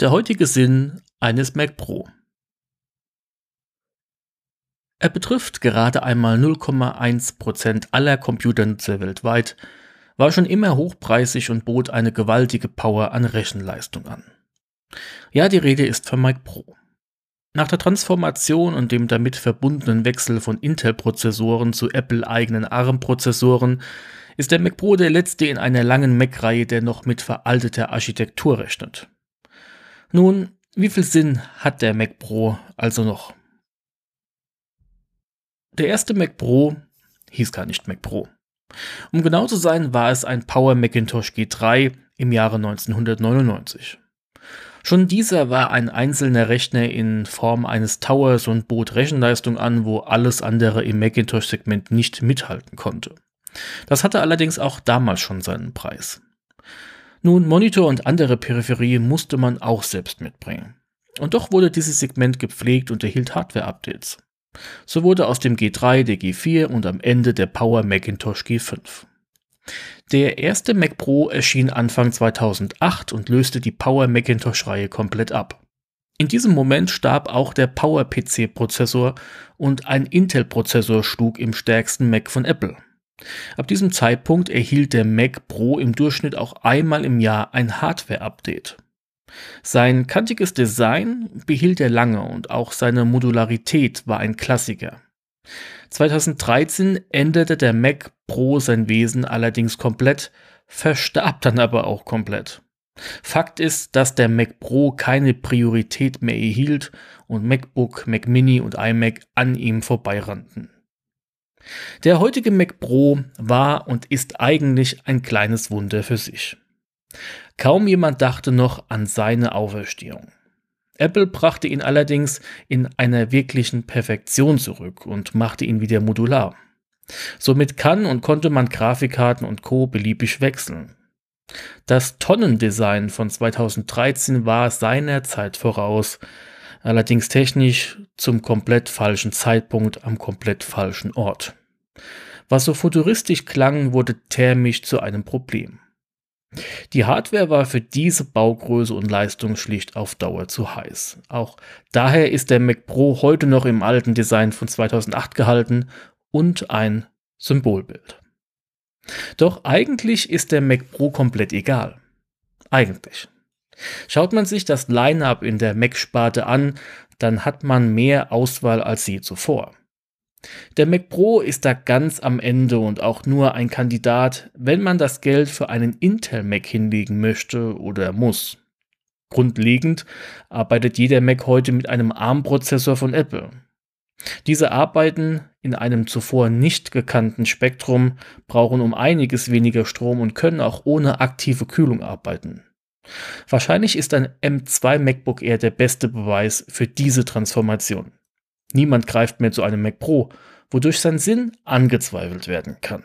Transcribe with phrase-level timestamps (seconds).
[0.00, 2.08] Der heutige Sinn eines Mac Pro.
[4.98, 9.58] Er betrifft gerade einmal 0,1% aller Computernutzer weltweit,
[10.16, 14.24] war schon immer hochpreisig und bot eine gewaltige Power an Rechenleistung an.
[15.32, 16.64] Ja, die Rede ist von Mac Pro.
[17.52, 23.82] Nach der Transformation und dem damit verbundenen Wechsel von Intel-Prozessoren zu Apple-eigenen ARM-Prozessoren
[24.38, 28.60] ist der Mac Pro der letzte in einer langen Mac-Reihe, der noch mit veralteter Architektur
[28.60, 29.10] rechnet.
[30.12, 33.34] Nun, wie viel Sinn hat der Mac Pro also noch?
[35.72, 36.76] Der erste Mac Pro
[37.30, 38.28] hieß gar nicht Mac Pro.
[39.12, 43.98] Um genau zu sein, war es ein Power Macintosh G3 im Jahre 1999.
[44.82, 49.98] Schon dieser war ein einzelner Rechner in Form eines Towers und bot Rechenleistung an, wo
[49.98, 53.14] alles andere im Macintosh-Segment nicht mithalten konnte.
[53.86, 56.22] Das hatte allerdings auch damals schon seinen Preis.
[57.22, 60.76] Nun, Monitor und andere Peripherie musste man auch selbst mitbringen.
[61.18, 64.18] Und doch wurde dieses Segment gepflegt und erhielt Hardware-Updates.
[64.86, 69.06] So wurde aus dem G3 der G4 und am Ende der Power Macintosh G5.
[70.12, 75.62] Der erste Mac Pro erschien Anfang 2008 und löste die Power Macintosh-Reihe komplett ab.
[76.18, 79.14] In diesem Moment starb auch der Power PC-Prozessor
[79.56, 82.76] und ein Intel-Prozessor schlug im stärksten Mac von Apple.
[83.56, 88.76] Ab diesem Zeitpunkt erhielt der Mac Pro im Durchschnitt auch einmal im Jahr ein Hardware-Update.
[89.62, 95.00] Sein kantiges Design behielt er lange und auch seine Modularität war ein Klassiker.
[95.90, 100.30] 2013 änderte der Mac Pro sein Wesen allerdings komplett,
[100.66, 102.62] verstarb dann aber auch komplett.
[103.22, 106.92] Fakt ist, dass der Mac Pro keine Priorität mehr erhielt
[107.26, 110.70] und MacBook, Mac Mini und iMac an ihm vorbeirannten.
[112.04, 116.56] Der heutige Mac Pro war und ist eigentlich ein kleines Wunder für sich.
[117.56, 120.32] Kaum jemand dachte noch an seine Auferstehung.
[120.96, 126.56] Apple brachte ihn allerdings in einer wirklichen Perfektion zurück und machte ihn wieder modular.
[127.38, 129.86] Somit kann und konnte man Grafikkarten und Co.
[129.86, 130.96] beliebig wechseln.
[131.86, 136.20] Das Tonnendesign von 2013 war seiner Zeit voraus,
[136.82, 141.54] allerdings technisch zum komplett falschen Zeitpunkt am komplett falschen Ort.
[142.48, 145.78] Was so futuristisch klang, wurde thermisch zu einem Problem.
[146.92, 151.18] Die Hardware war für diese Baugröße und Leistung schlicht auf Dauer zu heiß.
[151.28, 151.56] Auch
[151.92, 155.88] daher ist der Mac Pro heute noch im alten Design von 2008 gehalten
[156.32, 157.06] und ein
[157.38, 158.20] Symbolbild.
[159.36, 162.00] Doch eigentlich ist der Mac Pro komplett egal.
[162.70, 163.28] Eigentlich.
[164.08, 166.74] Schaut man sich das Line-up in der Mac-Sparte an,
[167.18, 169.72] dann hat man mehr Auswahl als je zuvor.
[170.76, 174.96] Der Mac Pro ist da ganz am Ende und auch nur ein Kandidat, wenn man
[174.96, 178.56] das Geld für einen Intel Mac hinlegen möchte oder muss.
[179.28, 180.06] Grundlegend
[180.48, 183.50] arbeitet jeder Mac heute mit einem ARM-Prozessor von Apple.
[184.46, 188.18] Diese Arbeiten in einem zuvor nicht gekannten Spektrum
[188.48, 192.62] brauchen um einiges weniger Strom und können auch ohne aktive Kühlung arbeiten.
[193.48, 198.12] Wahrscheinlich ist ein M2 MacBook Air der beste Beweis für diese Transformation.
[198.72, 200.30] Niemand greift mehr zu einem Mac Pro,
[200.70, 203.04] wodurch sein Sinn angezweifelt werden kann.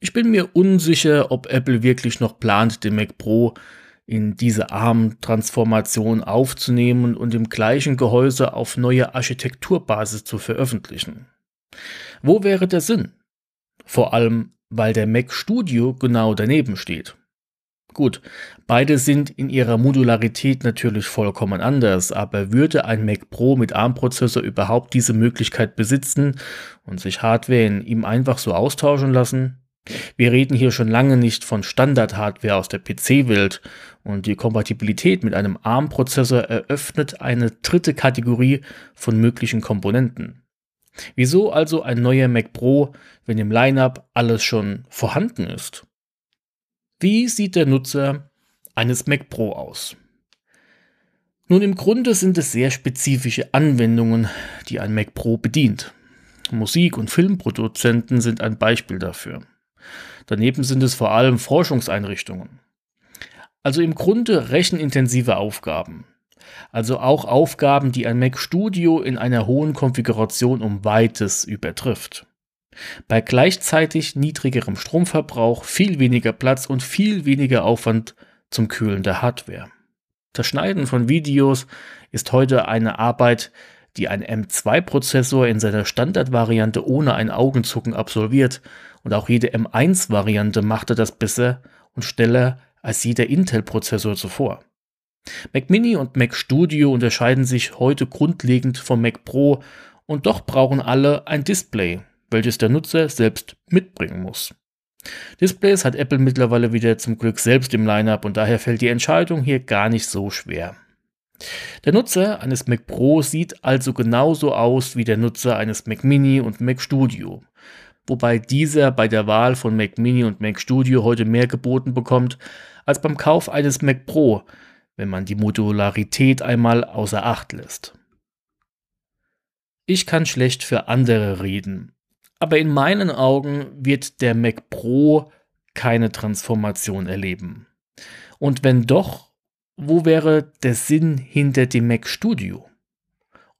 [0.00, 3.54] Ich bin mir unsicher, ob Apple wirklich noch plant, den Mac Pro
[4.06, 11.26] in diese ARM-Transformation aufzunehmen und im gleichen Gehäuse auf neue Architekturbasis zu veröffentlichen.
[12.22, 13.12] Wo wäre der Sinn?
[13.84, 17.17] Vor allem, weil der Mac Studio genau daneben steht.
[17.94, 18.20] Gut,
[18.66, 24.42] beide sind in ihrer Modularität natürlich vollkommen anders, aber würde ein Mac Pro mit ARM-Prozessor
[24.42, 26.36] überhaupt diese Möglichkeit besitzen
[26.84, 29.58] und sich Hardware in ihm einfach so austauschen lassen?
[30.16, 33.62] Wir reden hier schon lange nicht von Standard-Hardware aus der PC-Welt
[34.04, 38.60] und die Kompatibilität mit einem ARM-Prozessor eröffnet eine dritte Kategorie
[38.94, 40.42] von möglichen Komponenten.
[41.14, 42.92] Wieso also ein neuer Mac Pro,
[43.24, 45.87] wenn im Lineup alles schon vorhanden ist?
[47.00, 48.28] Wie sieht der Nutzer
[48.74, 49.96] eines Mac Pro aus?
[51.46, 54.28] Nun, im Grunde sind es sehr spezifische Anwendungen,
[54.68, 55.94] die ein Mac Pro bedient.
[56.50, 59.42] Musik- und Filmproduzenten sind ein Beispiel dafür.
[60.26, 62.58] Daneben sind es vor allem Forschungseinrichtungen.
[63.62, 66.04] Also im Grunde rechenintensive Aufgaben.
[66.72, 72.27] Also auch Aufgaben, die ein Mac Studio in einer hohen Konfiguration um weites übertrifft.
[73.06, 78.14] Bei gleichzeitig niedrigerem Stromverbrauch, viel weniger Platz und viel weniger Aufwand
[78.50, 79.68] zum Kühlen der Hardware.
[80.32, 81.66] Das Schneiden von Videos
[82.12, 83.52] ist heute eine Arbeit,
[83.96, 88.62] die ein M2-Prozessor in seiner Standardvariante ohne ein Augenzucken absolviert
[89.02, 91.62] und auch jede M1-Variante machte das besser
[91.94, 94.60] und schneller als jeder Intel-Prozessor zuvor.
[95.52, 99.62] Mac Mini und Mac Studio unterscheiden sich heute grundlegend vom Mac Pro
[100.06, 104.54] und doch brauchen alle ein Display, welches der Nutzer selbst mitbringen muss.
[105.40, 109.42] Displays hat Apple mittlerweile wieder zum Glück selbst im Lineup und daher fällt die Entscheidung
[109.42, 110.76] hier gar nicht so schwer.
[111.84, 116.40] Der Nutzer eines Mac Pro sieht also genauso aus wie der Nutzer eines Mac Mini
[116.40, 117.42] und Mac Studio,
[118.06, 122.38] wobei dieser bei der Wahl von Mac Mini und Mac Studio heute mehr geboten bekommt
[122.86, 124.42] als beim Kauf eines Mac Pro,
[124.96, 127.94] wenn man die Modularität einmal außer Acht lässt.
[129.86, 131.92] Ich kann schlecht für andere reden,
[132.38, 135.30] aber in meinen Augen wird der Mac Pro
[135.74, 137.66] keine Transformation erleben.
[138.38, 139.30] Und wenn doch,
[139.76, 142.68] wo wäre der Sinn hinter dem Mac Studio?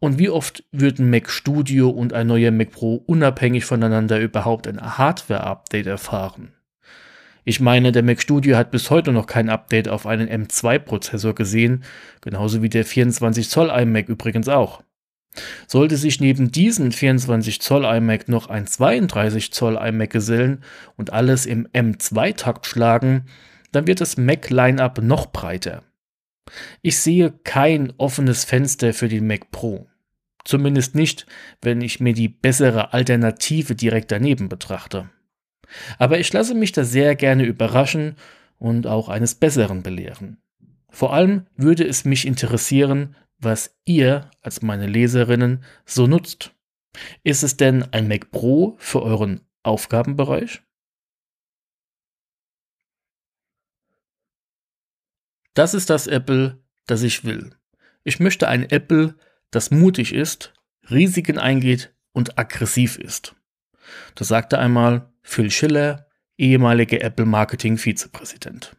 [0.00, 4.80] Und wie oft würden Mac Studio und ein neuer Mac Pro unabhängig voneinander überhaupt ein
[4.80, 6.52] Hardware-Update erfahren?
[7.44, 11.82] Ich meine, der Mac Studio hat bis heute noch kein Update auf einen M2-Prozessor gesehen,
[12.20, 14.82] genauso wie der 24 Zoll iMac übrigens auch.
[15.66, 20.62] Sollte sich neben diesem 24 Zoll iMac noch ein 32 Zoll iMac gesellen
[20.96, 23.26] und alles im M2-Takt schlagen,
[23.72, 25.82] dann wird das Mac-Line-Up noch breiter.
[26.82, 29.86] Ich sehe kein offenes Fenster für den Mac Pro.
[30.44, 31.26] Zumindest nicht,
[31.60, 35.10] wenn ich mir die bessere Alternative direkt daneben betrachte.
[35.98, 38.16] Aber ich lasse mich da sehr gerne überraschen
[38.58, 40.38] und auch eines Besseren belehren.
[40.90, 46.52] Vor allem würde es mich interessieren, was ihr als meine Leserinnen so nutzt.
[47.22, 50.62] Ist es denn ein Mac Pro für euren Aufgabenbereich?
[55.54, 57.54] Das ist das Apple, das ich will.
[58.04, 59.16] Ich möchte ein Apple,
[59.50, 60.54] das mutig ist,
[60.90, 63.34] Risiken eingeht und aggressiv ist.
[64.14, 68.77] Das sagte einmal Phil Schiller, ehemaliger Apple Marketing Vizepräsident.